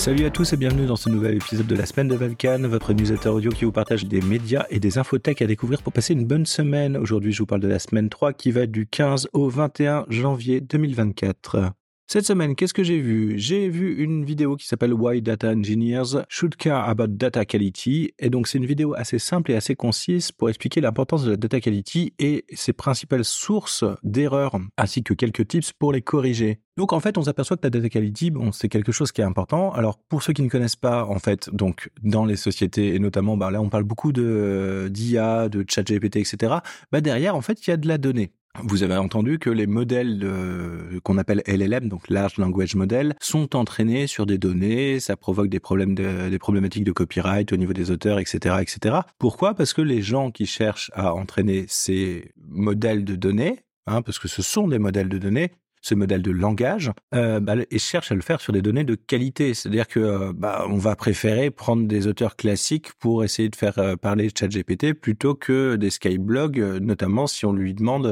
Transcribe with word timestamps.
Salut 0.00 0.26
à 0.26 0.30
tous 0.30 0.52
et 0.52 0.56
bienvenue 0.56 0.86
dans 0.86 0.94
ce 0.94 1.08
nouvel 1.08 1.34
épisode 1.34 1.66
de 1.66 1.74
la 1.74 1.84
semaine 1.84 2.06
de 2.06 2.14
Valkan, 2.14 2.68
votre 2.68 2.92
newsletter 2.92 3.30
audio 3.30 3.50
qui 3.50 3.64
vous 3.64 3.72
partage 3.72 4.06
des 4.06 4.20
médias 4.20 4.64
et 4.70 4.78
des 4.78 4.96
infotech 4.96 5.42
à 5.42 5.46
découvrir 5.46 5.82
pour 5.82 5.92
passer 5.92 6.12
une 6.12 6.24
bonne 6.24 6.46
semaine. 6.46 6.96
Aujourd'hui, 6.96 7.32
je 7.32 7.40
vous 7.40 7.46
parle 7.46 7.62
de 7.62 7.68
la 7.68 7.80
semaine 7.80 8.08
3 8.08 8.32
qui 8.32 8.52
va 8.52 8.66
du 8.66 8.86
15 8.86 9.28
au 9.32 9.48
21 9.48 10.06
janvier 10.08 10.60
2024. 10.60 11.72
Cette 12.10 12.24
semaine, 12.24 12.56
qu'est-ce 12.56 12.72
que 12.72 12.82
j'ai 12.82 13.02
vu? 13.02 13.34
J'ai 13.36 13.68
vu 13.68 14.02
une 14.02 14.24
vidéo 14.24 14.56
qui 14.56 14.66
s'appelle 14.66 14.94
Why 14.94 15.20
Data 15.20 15.50
Engineers 15.50 16.24
Should 16.30 16.56
Care 16.56 16.88
About 16.88 17.08
Data 17.08 17.44
Quality. 17.44 18.14
Et 18.18 18.30
donc, 18.30 18.48
c'est 18.48 18.56
une 18.56 18.64
vidéo 18.64 18.94
assez 18.94 19.18
simple 19.18 19.52
et 19.52 19.54
assez 19.54 19.76
concise 19.76 20.32
pour 20.32 20.48
expliquer 20.48 20.80
l'importance 20.80 21.24
de 21.24 21.32
la 21.32 21.36
data 21.36 21.60
quality 21.60 22.14
et 22.18 22.46
ses 22.54 22.72
principales 22.72 23.26
sources 23.26 23.84
d'erreurs, 24.02 24.58
ainsi 24.78 25.02
que 25.02 25.12
quelques 25.12 25.48
tips 25.48 25.74
pour 25.74 25.92
les 25.92 26.00
corriger. 26.00 26.60
Donc, 26.78 26.94
en 26.94 27.00
fait, 27.00 27.18
on 27.18 27.22
s'aperçoit 27.22 27.58
que 27.58 27.66
la 27.66 27.70
data 27.70 27.90
quality, 27.90 28.30
bon, 28.30 28.52
c'est 28.52 28.70
quelque 28.70 28.90
chose 28.90 29.12
qui 29.12 29.20
est 29.20 29.24
important. 29.24 29.70
Alors, 29.72 29.98
pour 30.08 30.22
ceux 30.22 30.32
qui 30.32 30.40
ne 30.40 30.48
connaissent 30.48 30.76
pas, 30.76 31.04
en 31.04 31.18
fait, 31.18 31.50
donc, 31.52 31.90
dans 32.02 32.24
les 32.24 32.36
sociétés, 32.36 32.94
et 32.94 32.98
notamment, 33.00 33.36
bah, 33.36 33.50
là, 33.50 33.60
on 33.60 33.68
parle 33.68 33.84
beaucoup 33.84 34.12
de 34.12 34.88
d'IA, 34.90 35.50
de 35.50 35.62
chat 35.68 35.82
GPT, 35.82 36.16
etc. 36.16 36.54
Bah, 36.90 37.02
derrière, 37.02 37.36
en 37.36 37.42
fait, 37.42 37.66
il 37.66 37.70
y 37.70 37.72
a 37.74 37.76
de 37.76 37.86
la 37.86 37.98
donnée. 37.98 38.32
Vous 38.64 38.82
avez 38.82 38.96
entendu 38.96 39.38
que 39.38 39.50
les 39.50 39.66
modèles 39.66 40.26
qu'on 41.04 41.18
appelle 41.18 41.42
LLM, 41.46 41.88
donc 41.88 42.08
Large 42.08 42.38
Language 42.38 42.74
Model, 42.74 43.14
sont 43.20 43.56
entraînés 43.56 44.06
sur 44.06 44.26
des 44.26 44.38
données, 44.38 45.00
ça 45.00 45.16
provoque 45.16 45.48
des 45.48 45.60
problèmes 45.60 45.94
des 45.94 46.38
problématiques 46.38 46.84
de 46.84 46.92
copyright 46.92 47.52
au 47.52 47.56
niveau 47.56 47.72
des 47.72 47.90
auteurs, 47.90 48.18
etc., 48.18 48.56
etc. 48.60 48.96
Pourquoi? 49.18 49.54
Parce 49.54 49.72
que 49.72 49.82
les 49.82 50.02
gens 50.02 50.30
qui 50.30 50.46
cherchent 50.46 50.90
à 50.94 51.14
entraîner 51.14 51.66
ces 51.68 52.32
modèles 52.48 53.04
de 53.04 53.16
données, 53.16 53.60
hein, 53.86 54.02
parce 54.02 54.18
que 54.18 54.28
ce 54.28 54.42
sont 54.42 54.68
des 54.68 54.78
modèles 54.78 55.08
de 55.08 55.18
données, 55.18 55.52
ce 55.82 55.94
modèle 55.94 56.22
de 56.22 56.30
langage 56.30 56.92
euh, 57.14 57.40
bah, 57.40 57.54
et 57.70 57.78
cherche 57.78 58.12
à 58.12 58.14
le 58.14 58.20
faire 58.20 58.40
sur 58.40 58.52
des 58.52 58.62
données 58.62 58.84
de 58.84 58.94
qualité. 58.94 59.54
C'est-à-dire 59.54 59.88
que 59.88 60.00
euh, 60.00 60.32
bah, 60.34 60.66
on 60.68 60.76
va 60.76 60.96
préférer 60.96 61.50
prendre 61.50 61.86
des 61.86 62.06
auteurs 62.06 62.36
classiques 62.36 62.92
pour 62.94 63.24
essayer 63.24 63.48
de 63.48 63.56
faire 63.56 63.78
euh, 63.78 63.96
parler 63.96 64.30
ChatGPT 64.36 64.92
plutôt 64.94 65.34
que 65.34 65.76
des 65.76 65.90
skyblogs, 65.90 66.58
notamment 66.80 67.26
si 67.26 67.46
on 67.46 67.52
lui 67.52 67.74
demande 67.74 68.06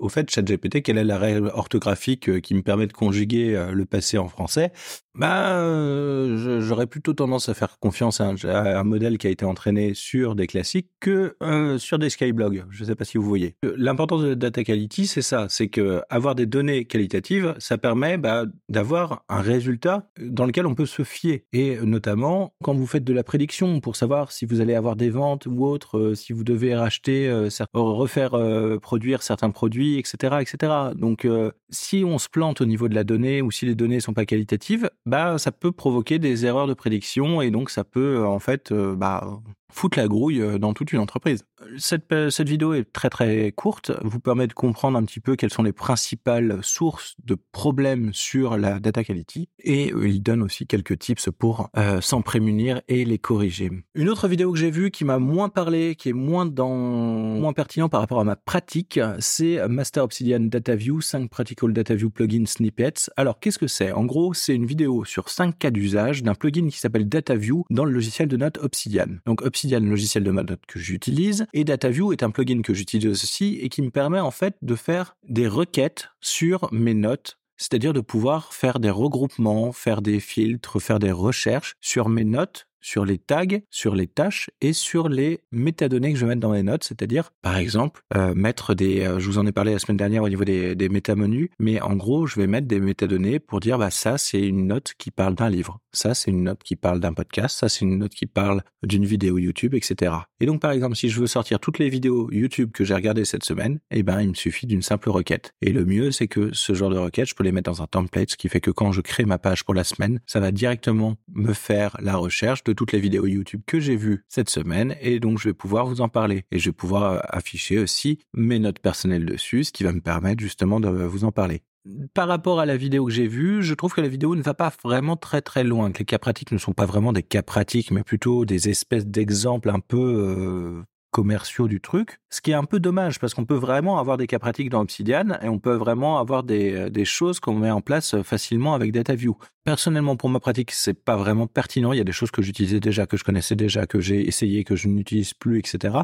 au 0.00 0.08
fait 0.08 0.30
ChatGPT 0.30 0.82
quelle 0.82 0.98
est 0.98 1.04
la 1.04 1.18
règle 1.18 1.50
orthographique 1.54 2.40
qui 2.40 2.54
me 2.54 2.62
permet 2.62 2.86
de 2.86 2.92
conjuguer 2.92 3.66
le 3.72 3.84
passé 3.84 4.18
en 4.18 4.28
français. 4.28 4.72
Bah, 5.16 6.60
j'aurais 6.60 6.86
plutôt 6.86 7.12
tendance 7.12 7.48
à 7.48 7.54
faire 7.54 7.78
confiance 7.78 8.20
à 8.20 8.28
un, 8.28 8.84
modèle 8.84 9.18
qui 9.18 9.26
a 9.26 9.30
été 9.30 9.44
entraîné 9.44 9.94
sur 9.94 10.34
des 10.34 10.46
classiques 10.46 10.90
que 11.00 11.36
sur 11.78 11.98
des 11.98 12.10
skyblogs. 12.10 12.64
Je 12.70 12.82
ne 12.82 12.86
sais 12.88 12.94
pas 12.94 13.04
si 13.04 13.18
vous 13.18 13.24
voyez. 13.24 13.56
L'importance 13.62 14.22
de 14.22 14.34
data 14.34 14.62
quality, 14.62 15.06
c'est 15.06 15.22
ça, 15.22 15.46
c'est 15.48 15.68
que 15.68 16.02
avoir 16.10 16.34
des 16.34 16.46
données 16.46 16.84
qualitatives 16.84 17.16
ça 17.58 17.78
permet 17.78 18.18
bah, 18.18 18.44
d'avoir 18.68 19.24
un 19.28 19.40
résultat 19.40 20.08
dans 20.20 20.46
lequel 20.46 20.66
on 20.66 20.74
peut 20.74 20.86
se 20.86 21.02
fier. 21.02 21.44
Et 21.52 21.78
notamment, 21.82 22.54
quand 22.62 22.74
vous 22.74 22.86
faites 22.86 23.04
de 23.04 23.12
la 23.12 23.24
prédiction 23.24 23.80
pour 23.80 23.96
savoir 23.96 24.32
si 24.32 24.46
vous 24.46 24.60
allez 24.60 24.74
avoir 24.74 24.96
des 24.96 25.10
ventes 25.10 25.46
ou 25.46 25.64
autre, 25.64 25.98
euh, 25.98 26.14
si 26.14 26.32
vous 26.32 26.44
devez 26.44 26.74
racheter, 26.74 27.28
euh, 27.28 27.48
refaire 27.74 28.34
euh, 28.34 28.78
produire 28.78 29.22
certains 29.22 29.50
produits, 29.50 29.98
etc. 29.98 30.36
etc. 30.40 30.72
Donc, 30.94 31.26
si 31.70 32.04
on 32.04 32.18
se 32.18 32.28
plante 32.28 32.60
au 32.60 32.66
niveau 32.66 32.88
de 32.88 32.94
la 32.94 33.04
donnée 33.04 33.42
ou 33.42 33.50
si 33.50 33.66
les 33.66 33.74
données 33.74 34.00
sont 34.00 34.14
pas 34.14 34.26
qualitatives, 34.26 34.90
bah, 35.06 35.38
ça 35.38 35.52
peut 35.52 35.72
provoquer 35.72 36.18
des 36.18 36.44
erreurs 36.44 36.66
de 36.66 36.74
prédiction 36.74 37.40
et 37.40 37.50
donc 37.50 37.70
ça 37.70 37.84
peut 37.84 38.24
en 38.26 38.38
fait 38.38 38.72
bah, 38.72 39.40
foutre 39.72 39.98
la 39.98 40.08
grouille 40.08 40.40
euh, 40.40 40.58
dans 40.58 40.72
toute 40.72 40.92
une 40.92 41.00
entreprise. 41.00 41.44
Cette, 41.78 42.12
euh, 42.12 42.30
vidéo 42.38 42.74
est 42.74 42.90
très 42.92 43.10
très 43.10 43.52
courte, 43.52 43.92
vous 44.02 44.20
permet 44.20 44.46
de 44.46 44.52
comprendre 44.52 44.98
un 44.98 45.04
petit 45.04 45.20
peu 45.20 45.36
quelles 45.36 45.52
sont 45.52 45.62
les 45.62 45.72
principales 45.72 46.60
sources 46.62 47.14
de 47.24 47.36
problèmes 47.52 48.10
sur 48.12 48.56
la 48.56 48.78
data 48.78 49.02
quality 49.02 49.48
et 49.58 49.92
euh, 49.92 50.08
il 50.08 50.22
donne 50.22 50.42
aussi 50.42 50.66
quelques 50.66 50.98
tips 50.98 51.30
pour 51.38 51.70
s'en 52.00 52.22
prémunir 52.22 52.80
et 52.88 53.04
les 53.04 53.18
corriger. 53.18 53.70
Une 53.94 54.08
autre 54.08 54.28
vidéo 54.28 54.52
que 54.52 54.58
j'ai 54.58 54.70
vue 54.70 54.90
qui 54.90 55.04
m'a 55.04 55.18
moins 55.18 55.48
parlé, 55.48 55.94
qui 55.94 56.10
est 56.10 56.14
moins 56.14 56.46
dans 56.46 56.74
moins 56.74 57.52
pertinent 57.52 57.88
par 57.88 58.00
rapport 58.00 58.20
à 58.20 58.24
ma 58.24 58.36
pratique, 58.36 59.00
c'est 59.18 59.66
Master 59.68 60.04
Obsidian 60.04 60.40
Data 60.40 60.74
View 60.74 61.00
5 61.00 61.28
Practical 61.28 61.72
Data 61.72 61.94
View 61.94 62.10
Plugin 62.10 62.44
Snippets. 62.46 63.10
Alors 63.16 63.40
qu'est-ce 63.40 63.58
que 63.58 63.66
c'est? 63.66 63.92
En 63.92 64.04
gros, 64.04 64.34
c'est 64.34 64.54
une 64.54 64.66
vidéo 64.66 65.04
sur 65.04 65.28
5 65.28 65.58
cas 65.58 65.70
d'usage 65.70 66.22
d'un 66.22 66.34
plugin 66.34 66.68
qui 66.68 66.78
s'appelle 66.78 67.08
DataView 67.08 67.64
dans 67.70 67.84
le 67.84 67.92
logiciel 67.92 68.28
de 68.28 68.36
notes 68.36 68.58
Obsidian. 68.58 69.06
Donc 69.26 69.42
Obsidian 69.42 69.65
Obsidian, 69.66 69.80
le 69.80 69.90
logiciel 69.90 70.22
de 70.22 70.30
notes 70.30 70.66
que 70.68 70.78
j'utilise, 70.78 71.46
et 71.52 71.64
DataView 71.64 72.12
est 72.12 72.22
un 72.22 72.30
plugin 72.30 72.62
que 72.62 72.72
j'utilise 72.72 73.10
aussi 73.10 73.58
et 73.60 73.68
qui 73.68 73.82
me 73.82 73.90
permet 73.90 74.20
en 74.20 74.30
fait 74.30 74.54
de 74.62 74.76
faire 74.76 75.16
des 75.28 75.48
requêtes 75.48 76.10
sur 76.20 76.68
mes 76.72 76.94
notes 76.94 77.38
c'est-à-dire 77.58 77.94
de 77.94 78.02
pouvoir 78.02 78.52
faire 78.52 78.78
des 78.80 78.90
regroupements, 78.90 79.72
faire 79.72 80.02
des 80.02 80.20
filtres, 80.20 80.78
faire 80.78 80.98
des 80.98 81.10
recherches 81.10 81.74
sur 81.80 82.10
mes 82.10 82.24
notes 82.24 82.68
sur 82.86 83.04
les 83.04 83.18
tags, 83.18 83.46
sur 83.68 83.96
les 83.96 84.06
tâches 84.06 84.48
et 84.60 84.72
sur 84.72 85.08
les 85.08 85.40
métadonnées 85.50 86.12
que 86.12 86.18
je 86.18 86.24
vais 86.24 86.28
mettre 86.28 86.40
dans 86.40 86.52
mes 86.52 86.62
notes, 86.62 86.84
c'est-à-dire 86.84 87.32
par 87.42 87.56
exemple 87.56 88.02
euh, 88.14 88.32
mettre 88.32 88.74
des, 88.74 89.00
euh, 89.00 89.18
je 89.18 89.26
vous 89.26 89.38
en 89.38 89.46
ai 89.46 89.50
parlé 89.50 89.72
la 89.72 89.80
semaine 89.80 89.96
dernière 89.96 90.22
au 90.22 90.28
niveau 90.28 90.44
des, 90.44 90.76
des 90.76 90.88
métamenus, 90.88 91.50
mais 91.58 91.80
en 91.80 91.96
gros 91.96 92.26
je 92.26 92.38
vais 92.38 92.46
mettre 92.46 92.68
des 92.68 92.78
métadonnées 92.78 93.40
pour 93.40 93.58
dire 93.58 93.76
bah 93.76 93.90
ça 93.90 94.18
c'est 94.18 94.40
une 94.40 94.68
note 94.68 94.92
qui 94.98 95.10
parle 95.10 95.34
d'un 95.34 95.50
livre, 95.50 95.80
ça 95.96 96.14
c'est 96.14 96.30
une 96.30 96.44
note 96.44 96.62
qui 96.62 96.76
parle 96.76 97.00
d'un 97.00 97.12
podcast, 97.12 97.58
ça 97.58 97.68
c'est 97.68 97.84
une 97.84 97.98
note 97.98 98.14
qui 98.14 98.26
parle 98.26 98.62
d'une 98.82 99.04
vidéo 99.04 99.38
YouTube, 99.38 99.74
etc. 99.74 100.12
Et 100.40 100.46
donc 100.46 100.60
par 100.60 100.70
exemple 100.70 100.96
si 100.96 101.08
je 101.08 101.20
veux 101.20 101.26
sortir 101.26 101.60
toutes 101.60 101.78
les 101.78 101.88
vidéos 101.88 102.30
YouTube 102.30 102.70
que 102.72 102.84
j'ai 102.84 102.94
regardées 102.94 103.24
cette 103.24 103.44
semaine, 103.44 103.78
eh 103.90 104.02
ben 104.02 104.20
il 104.20 104.30
me 104.30 104.34
suffit 104.34 104.66
d'une 104.66 104.82
simple 104.82 105.10
requête. 105.10 105.52
Et 105.62 105.72
le 105.72 105.84
mieux 105.84 106.10
c'est 106.10 106.28
que 106.28 106.50
ce 106.52 106.74
genre 106.74 106.90
de 106.90 106.98
requête 106.98 107.28
je 107.28 107.34
peux 107.34 107.44
les 107.44 107.52
mettre 107.52 107.70
dans 107.70 107.82
un 107.82 107.86
template, 107.86 108.30
ce 108.30 108.36
qui 108.36 108.48
fait 108.48 108.60
que 108.60 108.70
quand 108.70 108.92
je 108.92 109.00
crée 109.00 109.24
ma 109.24 109.38
page 109.38 109.64
pour 109.64 109.74
la 109.74 109.84
semaine, 109.84 110.20
ça 110.26 110.40
va 110.40 110.52
directement 110.52 111.16
me 111.34 111.52
faire 111.52 111.96
la 112.00 112.16
recherche 112.16 112.64
de 112.64 112.72
toutes 112.72 112.92
les 112.92 113.00
vidéos 113.00 113.26
YouTube 113.26 113.62
que 113.66 113.80
j'ai 113.80 113.96
vues 113.96 114.24
cette 114.28 114.50
semaine 114.50 114.96
et 115.00 115.20
donc 115.20 115.38
je 115.38 115.48
vais 115.48 115.54
pouvoir 115.54 115.86
vous 115.86 116.00
en 116.00 116.08
parler. 116.08 116.44
Et 116.50 116.58
je 116.58 116.70
vais 116.70 116.74
pouvoir 116.74 117.12
euh, 117.12 117.18
afficher 117.28 117.78
aussi 117.78 118.18
mes 118.34 118.58
notes 118.58 118.78
personnelles 118.78 119.24
dessus, 119.24 119.64
ce 119.64 119.72
qui 119.72 119.84
va 119.84 119.92
me 119.92 120.00
permettre 120.00 120.40
justement 120.40 120.80
de 120.80 120.88
vous 120.88 121.24
en 121.24 121.32
parler. 121.32 121.62
Par 122.14 122.28
rapport 122.28 122.60
à 122.60 122.66
la 122.66 122.76
vidéo 122.76 123.06
que 123.06 123.12
j'ai 123.12 123.26
vue, 123.26 123.62
je 123.62 123.74
trouve 123.74 123.94
que 123.94 124.00
la 124.00 124.08
vidéo 124.08 124.34
ne 124.34 124.42
va 124.42 124.54
pas 124.54 124.72
vraiment 124.82 125.16
très 125.16 125.40
très 125.40 125.64
loin, 125.64 125.92
que 125.92 126.00
les 126.00 126.04
cas 126.04 126.18
pratiques 126.18 126.52
ne 126.52 126.58
sont 126.58 126.72
pas 126.72 126.86
vraiment 126.86 127.12
des 127.12 127.22
cas 127.22 127.42
pratiques, 127.42 127.90
mais 127.90 128.02
plutôt 128.02 128.44
des 128.44 128.68
espèces 128.68 129.06
d'exemples 129.06 129.70
un 129.70 129.80
peu 129.80 129.96
euh, 129.98 130.82
commerciaux 131.16 131.68
du 131.68 131.80
truc, 131.80 132.18
ce 132.28 132.40
qui 132.40 132.50
est 132.50 132.54
un 132.54 132.64
peu 132.64 132.80
dommage 132.80 133.18
parce 133.18 133.34
qu'on 133.34 133.46
peut 133.46 133.54
vraiment 133.54 133.98
avoir 133.98 134.16
des 134.16 134.26
cas 134.26 134.38
pratiques 134.38 134.68
dans 134.68 134.80
Obsidian 134.80 135.38
et 135.40 135.48
on 135.48 135.58
peut 135.58 135.74
vraiment 135.74 136.18
avoir 136.18 136.42
des, 136.42 136.74
euh, 136.74 136.90
des 136.90 137.04
choses 137.04 137.40
qu'on 137.40 137.54
met 137.54 137.70
en 137.70 137.80
place 137.80 138.14
euh, 138.14 138.22
facilement 138.22 138.74
avec 138.74 138.92
DataView. 138.92 139.36
Personnellement, 139.64 140.16
pour 140.16 140.28
ma 140.28 140.40
pratique, 140.40 140.72
c'est 140.72 140.92
pas 140.92 141.16
vraiment 141.16 141.46
pertinent. 141.46 141.92
Il 141.92 141.98
y 141.98 142.02
a 142.02 142.04
des 142.04 142.12
choses 142.12 142.30
que 142.30 142.42
j'utilisais 142.42 142.80
déjà, 142.80 143.06
que 143.06 143.16
je 143.16 143.24
connaissais 143.24 143.56
déjà, 143.56 143.86
que 143.86 144.00
j'ai 144.00 144.26
essayé, 144.26 144.64
que 144.64 144.76
je 144.76 144.88
n'utilise 144.88 145.34
plus, 145.34 145.58
etc. 145.58 146.00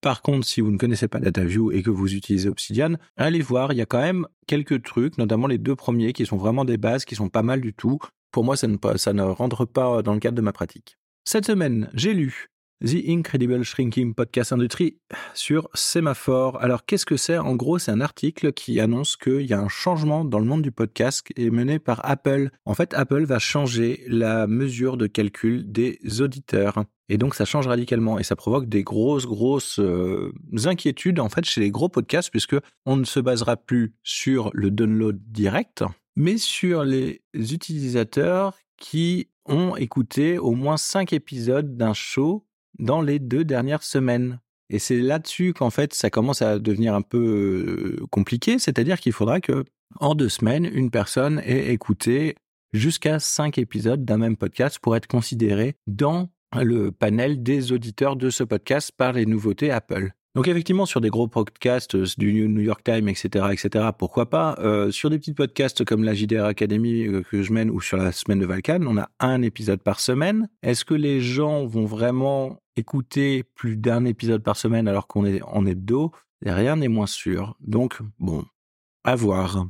Par 0.00 0.22
contre, 0.22 0.46
si 0.46 0.60
vous 0.60 0.70
ne 0.70 0.78
connaissez 0.78 1.08
pas 1.08 1.18
DataView 1.18 1.72
et 1.72 1.82
que 1.82 1.90
vous 1.90 2.14
utilisez 2.14 2.48
Obsidian, 2.48 2.94
allez 3.16 3.40
voir, 3.40 3.72
il 3.72 3.78
y 3.78 3.82
a 3.82 3.86
quand 3.86 4.00
même 4.00 4.26
quelques 4.46 4.82
trucs, 4.82 5.18
notamment 5.18 5.46
les 5.46 5.58
deux 5.58 5.74
premiers 5.74 6.12
qui 6.12 6.26
sont 6.26 6.36
vraiment 6.36 6.64
des 6.64 6.76
bases, 6.76 7.04
qui 7.04 7.14
sont 7.14 7.28
pas 7.28 7.42
mal 7.42 7.60
du 7.60 7.72
tout. 7.72 7.98
Pour 8.30 8.44
moi, 8.44 8.56
ça 8.56 8.68
ne, 8.68 8.76
ça 8.96 9.12
rentre 9.12 9.64
pas 9.64 10.02
dans 10.02 10.14
le 10.14 10.20
cadre 10.20 10.36
de 10.36 10.42
ma 10.42 10.52
pratique. 10.52 10.98
Cette 11.24 11.46
semaine, 11.46 11.90
j'ai 11.94 12.14
lu 12.14 12.48
The 12.84 13.08
Incredible 13.08 13.62
Shrinking 13.62 14.12
Podcast 14.12 14.52
Industry 14.52 14.98
sur 15.32 15.70
Semaphore. 15.72 16.60
Alors, 16.60 16.84
qu'est-ce 16.84 17.06
que 17.06 17.16
c'est? 17.16 17.38
En 17.38 17.56
gros, 17.56 17.78
c'est 17.78 17.90
un 17.90 18.02
article 18.02 18.52
qui 18.52 18.80
annonce 18.80 19.16
qu'il 19.16 19.46
y 19.46 19.54
a 19.54 19.60
un 19.60 19.68
changement 19.68 20.26
dans 20.26 20.38
le 20.38 20.44
monde 20.44 20.60
du 20.60 20.72
podcast 20.72 21.26
est 21.36 21.48
mené 21.48 21.78
par 21.78 22.04
Apple. 22.04 22.50
En 22.66 22.74
fait, 22.74 22.92
Apple 22.92 23.24
va 23.24 23.38
changer 23.38 24.04
la 24.08 24.46
mesure 24.46 24.98
de 24.98 25.06
calcul 25.06 25.72
des 25.72 25.98
auditeurs. 26.20 26.84
Et 27.08 27.16
donc, 27.16 27.34
ça 27.34 27.46
change 27.46 27.66
radicalement 27.66 28.18
et 28.18 28.24
ça 28.24 28.36
provoque 28.36 28.68
des 28.68 28.82
grosses, 28.82 29.24
grosses 29.24 29.78
euh, 29.78 30.34
inquiétudes, 30.66 31.18
en 31.18 31.30
fait, 31.30 31.46
chez 31.46 31.62
les 31.62 31.70
gros 31.70 31.88
podcasts, 31.88 32.30
puisque 32.30 32.56
on 32.84 32.98
ne 32.98 33.04
se 33.04 33.20
basera 33.20 33.56
plus 33.56 33.94
sur 34.02 34.50
le 34.52 34.70
download 34.70 35.18
direct, 35.28 35.82
mais 36.14 36.36
sur 36.36 36.84
les 36.84 37.22
utilisateurs 37.32 38.52
qui 38.76 39.30
ont 39.46 39.76
écouté 39.76 40.36
au 40.36 40.52
moins 40.52 40.76
cinq 40.76 41.14
épisodes 41.14 41.78
d'un 41.78 41.94
show 41.94 42.46
dans 42.78 43.02
les 43.02 43.18
deux 43.18 43.44
dernières 43.44 43.82
semaines. 43.82 44.40
Et 44.68 44.78
c'est 44.78 44.98
là-dessus 44.98 45.52
qu'en 45.52 45.70
fait 45.70 45.94
ça 45.94 46.10
commence 46.10 46.42
à 46.42 46.58
devenir 46.58 46.94
un 46.94 47.02
peu 47.02 47.98
euh, 48.00 48.06
compliqué, 48.10 48.58
c'est-à-dire 48.58 49.00
qu'il 49.00 49.12
faudra 49.12 49.40
que 49.40 49.64
en 50.00 50.14
deux 50.14 50.28
semaines, 50.28 50.68
une 50.70 50.90
personne 50.90 51.40
ait 51.44 51.72
écouté 51.72 52.34
jusqu'à 52.72 53.18
cinq 53.18 53.58
épisodes 53.58 54.04
d'un 54.04 54.18
même 54.18 54.36
podcast 54.36 54.78
pour 54.80 54.96
être 54.96 55.06
considéré 55.06 55.76
dans 55.86 56.28
le 56.54 56.90
panel 56.90 57.42
des 57.42 57.72
auditeurs 57.72 58.16
de 58.16 58.30
ce 58.30 58.44
podcast 58.44 58.92
par 58.96 59.12
les 59.12 59.26
nouveautés 59.26 59.70
Apple. 59.70 60.12
Donc 60.36 60.48
effectivement, 60.48 60.84
sur 60.84 61.00
des 61.00 61.08
gros 61.08 61.28
podcasts 61.28 61.94
euh, 61.94 62.04
du 62.18 62.46
New 62.46 62.60
York 62.60 62.84
Times, 62.84 63.08
etc., 63.08 63.46
etc., 63.52 63.86
pourquoi 63.98 64.28
pas. 64.28 64.54
Euh, 64.58 64.90
sur 64.90 65.08
des 65.08 65.18
petits 65.18 65.32
podcasts 65.32 65.82
comme 65.82 66.04
la 66.04 66.12
JDR 66.12 66.44
Academy 66.44 67.06
euh, 67.06 67.22
que 67.22 67.42
je 67.42 67.54
mène 67.54 67.70
ou 67.70 67.80
sur 67.80 67.96
la 67.96 68.12
semaine 68.12 68.40
de 68.40 68.44
Valkan, 68.44 68.82
on 68.86 68.98
a 68.98 69.08
un 69.18 69.40
épisode 69.40 69.82
par 69.82 69.98
semaine. 69.98 70.50
Est-ce 70.62 70.84
que 70.84 70.92
les 70.92 71.22
gens 71.22 71.64
vont 71.64 71.86
vraiment 71.86 72.60
écouter 72.76 73.44
plus 73.54 73.78
d'un 73.78 74.04
épisode 74.04 74.42
par 74.42 74.58
semaine 74.58 74.88
alors 74.88 75.06
qu'on 75.06 75.24
est 75.24 75.40
en 75.40 75.64
hebdo 75.64 76.12
Rien 76.44 76.76
n'est 76.76 76.88
moins 76.88 77.06
sûr. 77.06 77.56
Donc, 77.60 77.98
bon, 78.18 78.44
à 79.04 79.16
voir. 79.16 79.66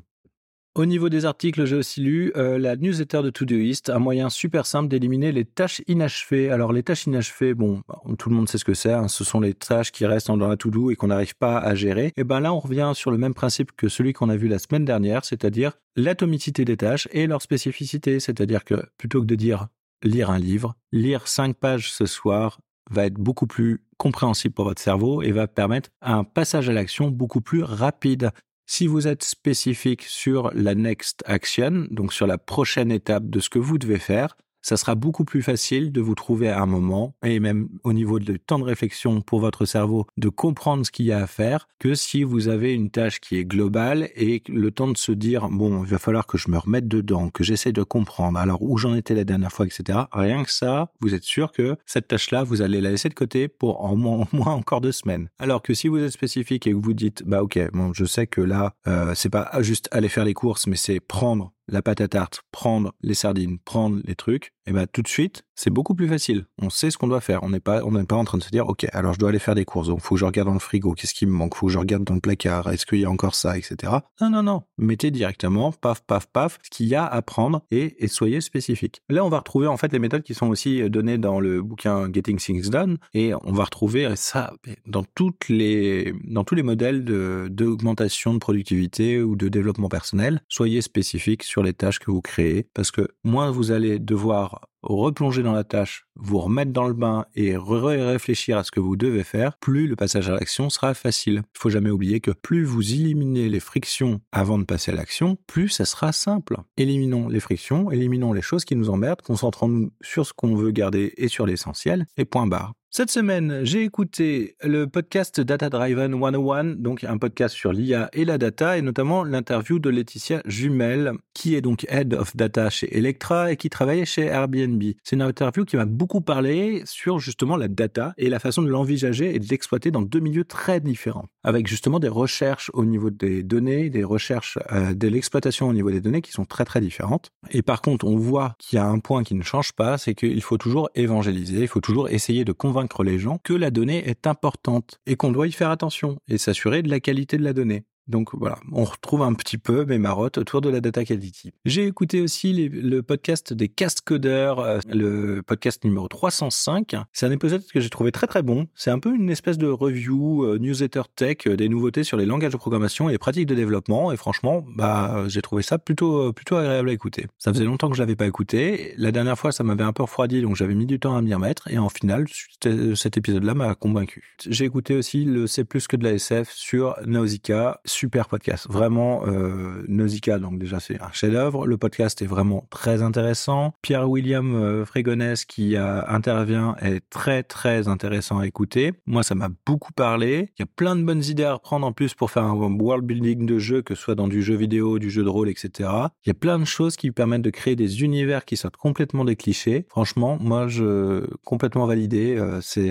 Au 0.76 0.84
niveau 0.84 1.08
des 1.08 1.24
articles, 1.24 1.64
j'ai 1.64 1.74
aussi 1.74 2.02
lu 2.02 2.32
euh, 2.36 2.58
la 2.58 2.76
newsletter 2.76 3.22
de 3.22 3.30
Todoist, 3.30 3.88
un 3.88 3.98
moyen 3.98 4.28
super 4.28 4.66
simple 4.66 4.88
d'éliminer 4.88 5.32
les 5.32 5.46
tâches 5.46 5.80
inachevées. 5.86 6.50
Alors 6.50 6.70
les 6.74 6.82
tâches 6.82 7.06
inachevées, 7.06 7.54
bon, 7.54 7.80
bah, 7.88 8.02
tout 8.18 8.28
le 8.28 8.36
monde 8.36 8.46
sait 8.46 8.58
ce 8.58 8.64
que 8.66 8.74
c'est, 8.74 8.92
hein, 8.92 9.08
ce 9.08 9.24
sont 9.24 9.40
les 9.40 9.54
tâches 9.54 9.90
qui 9.90 10.04
restent 10.04 10.26
dans 10.26 10.36
la 10.36 10.58
to-do 10.58 10.90
et 10.90 10.94
qu'on 10.94 11.06
n'arrive 11.06 11.34
pas 11.34 11.56
à 11.58 11.74
gérer. 11.74 12.12
Et 12.18 12.24
ben 12.24 12.40
là, 12.40 12.52
on 12.52 12.60
revient 12.60 12.92
sur 12.94 13.10
le 13.10 13.16
même 13.16 13.32
principe 13.32 13.72
que 13.74 13.88
celui 13.88 14.12
qu'on 14.12 14.28
a 14.28 14.36
vu 14.36 14.48
la 14.48 14.58
semaine 14.58 14.84
dernière, 14.84 15.24
c'est-à-dire 15.24 15.72
l'atomicité 15.96 16.66
des 16.66 16.76
tâches 16.76 17.08
et 17.10 17.26
leur 17.26 17.40
spécificité. 17.40 18.20
C'est-à-dire 18.20 18.62
que 18.62 18.74
plutôt 18.98 19.22
que 19.22 19.26
de 19.26 19.34
dire 19.34 19.68
lire 20.02 20.28
un 20.28 20.38
livre, 20.38 20.74
lire 20.92 21.26
cinq 21.26 21.56
pages 21.56 21.90
ce 21.90 22.04
soir 22.04 22.60
va 22.90 23.06
être 23.06 23.14
beaucoup 23.14 23.46
plus 23.46 23.80
compréhensible 23.96 24.52
pour 24.52 24.66
votre 24.66 24.82
cerveau 24.82 25.22
et 25.22 25.32
va 25.32 25.46
permettre 25.46 25.88
un 26.02 26.22
passage 26.22 26.68
à 26.68 26.74
l'action 26.74 27.08
beaucoup 27.08 27.40
plus 27.40 27.62
rapide. 27.62 28.30
Si 28.66 28.88
vous 28.88 29.06
êtes 29.06 29.22
spécifique 29.22 30.02
sur 30.02 30.50
la 30.52 30.74
next 30.74 31.22
action, 31.26 31.86
donc 31.90 32.12
sur 32.12 32.26
la 32.26 32.36
prochaine 32.36 32.90
étape 32.90 33.30
de 33.30 33.38
ce 33.38 33.48
que 33.48 33.60
vous 33.60 33.78
devez 33.78 34.00
faire, 34.00 34.36
ça 34.66 34.76
sera 34.76 34.96
beaucoup 34.96 35.24
plus 35.24 35.42
facile 35.42 35.92
de 35.92 36.00
vous 36.00 36.16
trouver 36.16 36.48
à 36.48 36.60
un 36.60 36.66
moment, 36.66 37.14
et 37.24 37.38
même 37.38 37.68
au 37.84 37.92
niveau 37.92 38.18
de 38.18 38.36
temps 38.36 38.58
de 38.58 38.64
réflexion 38.64 39.20
pour 39.20 39.38
votre 39.38 39.64
cerveau, 39.64 40.06
de 40.16 40.28
comprendre 40.28 40.84
ce 40.84 40.90
qu'il 40.90 41.06
y 41.06 41.12
a 41.12 41.22
à 41.22 41.28
faire, 41.28 41.68
que 41.78 41.94
si 41.94 42.24
vous 42.24 42.48
avez 42.48 42.74
une 42.74 42.90
tâche 42.90 43.20
qui 43.20 43.36
est 43.36 43.44
globale 43.44 44.10
et 44.16 44.42
le 44.48 44.72
temps 44.72 44.88
de 44.88 44.96
se 44.96 45.12
dire, 45.12 45.48
bon, 45.50 45.84
il 45.84 45.88
va 45.88 45.98
falloir 45.98 46.26
que 46.26 46.36
je 46.36 46.50
me 46.50 46.58
remette 46.58 46.88
dedans, 46.88 47.30
que 47.30 47.44
j'essaie 47.44 47.70
de 47.70 47.84
comprendre, 47.84 48.40
alors 48.40 48.60
où 48.60 48.76
j'en 48.76 48.96
étais 48.96 49.14
la 49.14 49.22
dernière 49.22 49.52
fois, 49.52 49.66
etc. 49.66 50.00
Rien 50.10 50.42
que 50.42 50.50
ça, 50.50 50.90
vous 51.00 51.14
êtes 51.14 51.22
sûr 51.22 51.52
que 51.52 51.76
cette 51.86 52.08
tâche-là, 52.08 52.42
vous 52.42 52.60
allez 52.60 52.80
la 52.80 52.90
laisser 52.90 53.08
de 53.08 53.14
côté 53.14 53.46
pour 53.46 53.84
en 53.84 53.94
moins, 53.94 54.26
encore 54.32 54.80
deux 54.80 54.90
semaines. 54.90 55.28
Alors 55.38 55.62
que 55.62 55.74
si 55.74 55.86
vous 55.86 55.98
êtes 55.98 56.10
spécifique 56.10 56.66
et 56.66 56.72
que 56.72 56.76
vous 56.76 56.92
dites, 56.92 57.22
bah 57.24 57.40
ok, 57.44 57.70
bon, 57.72 57.92
je 57.92 58.04
sais 58.04 58.26
que 58.26 58.40
là, 58.40 58.74
euh, 58.88 59.12
c'est 59.14 59.30
pas 59.30 59.48
juste 59.60 59.88
aller 59.92 60.08
faire 60.08 60.24
les 60.24 60.34
courses, 60.34 60.66
mais 60.66 60.76
c'est 60.76 60.98
prendre 60.98 61.52
la 61.68 61.82
pâte 61.82 62.00
à 62.00 62.08
tarte, 62.08 62.42
prendre 62.52 62.94
les 63.02 63.14
sardines, 63.14 63.58
prendre 63.58 64.00
les 64.04 64.14
trucs, 64.14 64.52
et 64.66 64.72
ben 64.72 64.86
tout 64.86 65.02
de 65.02 65.08
suite, 65.08 65.44
c'est 65.56 65.70
beaucoup 65.70 65.94
plus 65.94 66.06
facile. 66.06 66.44
On 66.60 66.70
sait 66.70 66.90
ce 66.90 66.98
qu'on 66.98 67.08
doit 67.08 67.20
faire. 67.20 67.42
On 67.42 67.48
n'est 67.48 67.60
pas, 67.60 67.80
pas 67.80 68.16
en 68.16 68.24
train 68.24 68.38
de 68.38 68.42
se 68.42 68.50
dire, 68.50 68.68
ok, 68.68 68.86
alors 68.92 69.14
je 69.14 69.18
dois 69.18 69.30
aller 69.30 69.38
faire 69.38 69.54
des 69.54 69.64
courses. 69.64 69.88
Donc, 69.88 70.00
faut 70.00 70.14
que 70.14 70.20
je 70.20 70.24
regarde 70.24 70.48
dans 70.48 70.54
le 70.54 70.60
frigo. 70.60 70.92
Qu'est-ce 70.92 71.14
qui 71.14 71.26
me 71.26 71.32
manque? 71.32 71.54
Faut 71.54 71.66
que 71.66 71.72
je 71.72 71.78
regarde 71.78 72.04
dans 72.04 72.14
le 72.14 72.20
placard. 72.20 72.68
Est-ce 72.68 72.86
qu'il 72.86 73.00
y 73.00 73.04
a 73.04 73.10
encore 73.10 73.34
ça, 73.34 73.56
etc. 73.56 73.92
Non, 74.20 74.30
non, 74.30 74.42
non. 74.42 74.62
Mettez 74.78 75.10
directement, 75.10 75.72
paf, 75.72 76.02
paf, 76.02 76.26
paf, 76.26 76.58
ce 76.62 76.70
qu'il 76.70 76.86
y 76.86 76.94
a 76.94 77.06
à 77.06 77.22
prendre 77.22 77.62
et, 77.70 77.96
soyez 78.06 78.40
spécifique. 78.40 79.02
Là, 79.08 79.24
on 79.24 79.28
va 79.28 79.38
retrouver 79.38 79.66
en 79.66 79.76
fait 79.76 79.92
les 79.92 79.98
méthodes 79.98 80.22
qui 80.22 80.34
sont 80.34 80.48
aussi 80.48 80.88
données 80.88 81.18
dans 81.18 81.40
le 81.40 81.62
bouquin 81.62 82.10
Getting 82.12 82.36
Things 82.36 82.70
Done 82.70 82.98
et 83.14 83.32
on 83.34 83.52
va 83.52 83.64
retrouver 83.64 84.14
ça 84.14 84.52
dans 84.86 85.04
toutes 85.14 85.48
les, 85.48 86.14
dans 86.24 86.44
tous 86.44 86.54
les 86.54 86.62
modèles 86.62 87.04
de 87.04 87.48
d'augmentation 87.50 88.34
de 88.34 88.38
productivité 88.38 89.22
ou 89.22 89.36
de 89.36 89.48
développement 89.48 89.88
personnel. 89.88 90.40
Soyez 90.48 90.82
spécifique 90.82 91.42
sur 91.42 91.62
les 91.62 91.72
tâches 91.72 91.98
que 91.98 92.10
vous 92.10 92.20
créez 92.20 92.68
parce 92.74 92.90
que 92.90 93.08
moins 93.24 93.50
vous 93.50 93.72
allez 93.72 93.98
devoir 93.98 94.68
replonger 94.88 95.42
dans 95.42 95.52
la 95.52 95.64
tâche, 95.64 96.06
vous 96.16 96.38
remettre 96.38 96.72
dans 96.72 96.86
le 96.86 96.94
bain 96.94 97.26
et 97.34 97.56
réfléchir 97.56 98.58
à 98.58 98.64
ce 98.64 98.70
que 98.70 98.80
vous 98.80 98.96
devez 98.96 99.24
faire, 99.24 99.56
plus 99.58 99.86
le 99.86 99.96
passage 99.96 100.28
à 100.28 100.32
l'action 100.32 100.70
sera 100.70 100.94
facile. 100.94 101.42
Il 101.54 101.58
faut 101.58 101.70
jamais 101.70 101.90
oublier 101.90 102.20
que 102.20 102.30
plus 102.30 102.64
vous 102.64 102.92
éliminez 102.92 103.48
les 103.48 103.60
frictions 103.60 104.20
avant 104.32 104.58
de 104.58 104.64
passer 104.64 104.92
à 104.92 104.94
l'action, 104.94 105.36
plus 105.46 105.68
ça 105.68 105.84
sera 105.84 106.12
simple. 106.12 106.56
Éliminons 106.76 107.28
les 107.28 107.40
frictions, 107.40 107.90
éliminons 107.90 108.32
les 108.32 108.42
choses 108.42 108.64
qui 108.64 108.76
nous 108.76 108.90
emmerdent, 108.90 109.22
concentrons-nous 109.22 109.92
sur 110.00 110.26
ce 110.26 110.32
qu'on 110.32 110.54
veut 110.54 110.70
garder 110.70 111.12
et 111.16 111.28
sur 111.28 111.46
l'essentiel, 111.46 112.06
et 112.16 112.24
point 112.24 112.46
barre. 112.46 112.74
Cette 112.88 113.10
semaine, 113.10 113.60
j'ai 113.64 113.82
écouté 113.82 114.56
le 114.62 114.86
podcast 114.86 115.40
Data 115.40 115.68
Driven 115.68 116.18
101, 116.18 116.76
donc 116.76 117.04
un 117.04 117.18
podcast 117.18 117.54
sur 117.54 117.72
l'IA 117.72 118.08
et 118.12 118.24
la 118.24 118.38
data, 118.38 118.78
et 118.78 118.82
notamment 118.82 119.24
l'interview 119.24 119.78
de 119.78 119.90
Laetitia 119.90 120.40
Jumel, 120.46 121.12
qui 121.34 121.56
est 121.56 121.60
donc 121.60 121.84
Head 121.90 122.14
of 122.14 122.36
Data 122.36 122.70
chez 122.70 122.96
Electra 122.96 123.52
et 123.52 123.56
qui 123.56 123.68
travaillait 123.68 124.06
chez 124.06 124.26
Airbnb. 124.26 124.82
C'est 125.02 125.16
une 125.16 125.22
interview 125.22 125.64
qui 125.64 125.76
m'a 125.76 125.84
beaucoup 125.84 126.22
parlé 126.22 126.82
sur 126.86 127.18
justement 127.18 127.56
la 127.56 127.68
data 127.68 128.14
et 128.16 128.30
la 128.30 128.38
façon 128.38 128.62
de 128.62 128.68
l'envisager 128.68 129.34
et 129.34 129.40
de 129.40 129.46
l'exploiter 129.46 129.90
dans 129.90 130.02
deux 130.02 130.20
milieux 130.20 130.44
très 130.44 130.80
différents, 130.80 131.26
avec 131.42 131.66
justement 131.66 131.98
des 131.98 132.08
recherches 132.08 132.70
au 132.72 132.84
niveau 132.84 133.10
des 133.10 133.42
données, 133.42 133.90
des 133.90 134.04
recherches 134.04 134.58
euh, 134.72 134.94
de 134.94 135.08
l'exploitation 135.08 135.68
au 135.68 135.72
niveau 135.74 135.90
des 135.90 136.00
données 136.00 136.22
qui 136.22 136.32
sont 136.32 136.46
très 136.46 136.64
très 136.64 136.80
différentes. 136.80 137.30
Et 137.50 137.62
par 137.62 137.82
contre, 137.82 138.06
on 138.06 138.16
voit 138.16 138.54
qu'il 138.58 138.76
y 138.76 138.80
a 138.80 138.86
un 138.86 139.00
point 139.00 139.24
qui 139.24 139.34
ne 139.34 139.42
change 139.42 139.72
pas, 139.72 139.98
c'est 139.98 140.14
qu'il 140.14 140.40
faut 140.40 140.56
toujours 140.56 140.88
évangéliser, 140.94 141.60
il 141.60 141.68
faut 141.68 141.80
toujours 141.80 142.08
essayer 142.08 142.44
de 142.44 142.52
convaincre 142.52 142.75
les 143.04 143.18
gens 143.18 143.38
que 143.42 143.52
la 143.52 143.70
donnée 143.70 144.08
est 144.08 144.26
importante 144.26 145.00
et 145.06 145.16
qu'on 145.16 145.32
doit 145.32 145.46
y 145.46 145.52
faire 145.52 145.70
attention 145.70 146.18
et 146.28 146.38
s'assurer 146.38 146.82
de 146.82 146.90
la 146.90 147.00
qualité 147.00 147.38
de 147.38 147.44
la 147.44 147.52
donnée. 147.52 147.84
Donc 148.08 148.34
voilà, 148.34 148.58
on 148.72 148.84
retrouve 148.84 149.22
un 149.22 149.34
petit 149.34 149.58
peu 149.58 149.84
mes 149.84 149.98
marottes 149.98 150.38
autour 150.38 150.60
de 150.60 150.70
la 150.70 150.80
data 150.80 151.04
quality. 151.04 151.52
J'ai 151.64 151.86
écouté 151.86 152.20
aussi 152.20 152.68
le 152.68 153.02
podcast 153.02 153.52
des 153.52 153.68
cast 153.68 154.02
codeurs, 154.02 154.60
euh, 154.60 154.78
le 154.88 155.42
podcast 155.42 155.84
numéro 155.84 156.06
305. 156.06 156.94
C'est 157.12 157.26
un 157.26 157.32
épisode 157.32 157.64
que 157.66 157.80
j'ai 157.80 157.90
trouvé 157.90 158.12
très 158.12 158.28
très 158.28 158.42
bon. 158.42 158.68
C'est 158.76 158.90
un 158.90 159.00
peu 159.00 159.12
une 159.12 159.28
espèce 159.28 159.58
de 159.58 159.66
review 159.66 160.44
euh, 160.44 160.58
newsletter 160.58 161.02
tech 161.16 161.38
euh, 161.48 161.56
des 161.56 161.68
nouveautés 161.68 162.04
sur 162.04 162.16
les 162.16 162.26
langages 162.26 162.52
de 162.52 162.58
programmation 162.58 163.08
et 163.08 163.12
les 163.12 163.18
pratiques 163.18 163.46
de 163.46 163.56
développement. 163.56 164.12
Et 164.12 164.16
franchement, 164.16 164.64
bah 164.76 165.24
j'ai 165.26 165.42
trouvé 165.42 165.62
ça 165.62 165.78
plutôt 165.78 166.32
plutôt 166.32 166.56
agréable 166.56 166.90
à 166.90 166.92
écouter. 166.92 167.26
Ça 167.38 167.52
faisait 167.52 167.64
longtemps 167.64 167.90
que 167.90 167.96
je 167.96 168.02
l'avais 168.02 168.16
pas 168.16 168.26
écouté. 168.26 168.94
La 168.98 169.10
dernière 169.10 169.36
fois, 169.36 169.50
ça 169.50 169.64
m'avait 169.64 169.84
un 169.84 169.92
peu 169.92 170.04
refroidi, 170.04 170.42
donc 170.42 170.54
j'avais 170.54 170.74
mis 170.74 170.86
du 170.86 171.00
temps 171.00 171.16
à 171.16 171.22
m'y 171.22 171.34
remettre. 171.34 171.68
Et 171.68 171.78
en 171.78 171.88
final, 171.88 172.26
cet 172.94 173.16
épisode-là 173.16 173.54
m'a 173.54 173.74
convaincu. 173.74 174.36
J'ai 174.48 174.64
écouté 174.64 174.94
aussi 174.94 175.24
le 175.24 175.46
C'est 175.48 175.64
plus 175.64 175.88
que 175.88 175.96
de 175.96 176.04
la 176.04 176.12
SF 176.12 176.52
sur 176.52 176.96
Nausicaa 177.04 177.80
super 177.96 178.28
podcast. 178.28 178.66
Vraiment, 178.68 179.22
euh, 179.26 179.82
donc 180.38 180.58
déjà 180.58 180.80
c'est 180.80 181.00
un 181.00 181.10
chef-d'œuvre. 181.12 181.66
Le 181.66 181.78
podcast 181.78 182.20
est 182.20 182.26
vraiment 182.26 182.66
très 182.70 183.02
intéressant. 183.02 183.72
Pierre-William 183.82 184.54
euh, 184.54 184.84
Frégonès 184.84 185.44
qui 185.44 185.76
intervient 185.76 186.76
est 186.80 187.00
très 187.10 187.42
très 187.42 187.88
intéressant 187.88 188.38
à 188.38 188.46
écouter. 188.46 188.92
Moi, 189.06 189.22
ça 189.22 189.34
m'a 189.34 189.48
beaucoup 189.64 189.92
parlé. 189.92 190.50
Il 190.58 190.62
y 190.62 190.64
a 190.64 190.66
plein 190.66 190.96
de 190.96 191.02
bonnes 191.02 191.24
idées 191.24 191.44
à 191.44 191.54
reprendre 191.54 191.86
en 191.86 191.92
plus 191.92 192.14
pour 192.14 192.30
faire 192.30 192.44
un 192.44 192.52
world 192.52 193.04
building 193.04 193.46
de 193.46 193.58
jeu, 193.58 193.82
que 193.82 193.94
ce 193.94 194.02
soit 194.02 194.14
dans 194.14 194.28
du 194.28 194.42
jeu 194.42 194.56
vidéo, 194.56 194.98
du 194.98 195.10
jeu 195.10 195.24
de 195.24 195.28
rôle, 195.28 195.48
etc. 195.48 195.88
Il 196.24 196.28
y 196.28 196.30
a 196.30 196.34
plein 196.34 196.58
de 196.58 196.64
choses 196.64 196.96
qui 196.96 197.10
permettent 197.10 197.42
de 197.42 197.50
créer 197.50 197.76
des 197.76 198.02
univers 198.02 198.44
qui 198.44 198.56
sortent 198.56 198.76
complètement 198.76 199.24
des 199.24 199.36
clichés. 199.36 199.86
Franchement, 199.88 200.38
moi, 200.40 200.68
je 200.68 201.26
complètement 201.44 201.86
validé. 201.86 202.36
Euh, 202.36 202.60
c'est 202.60 202.90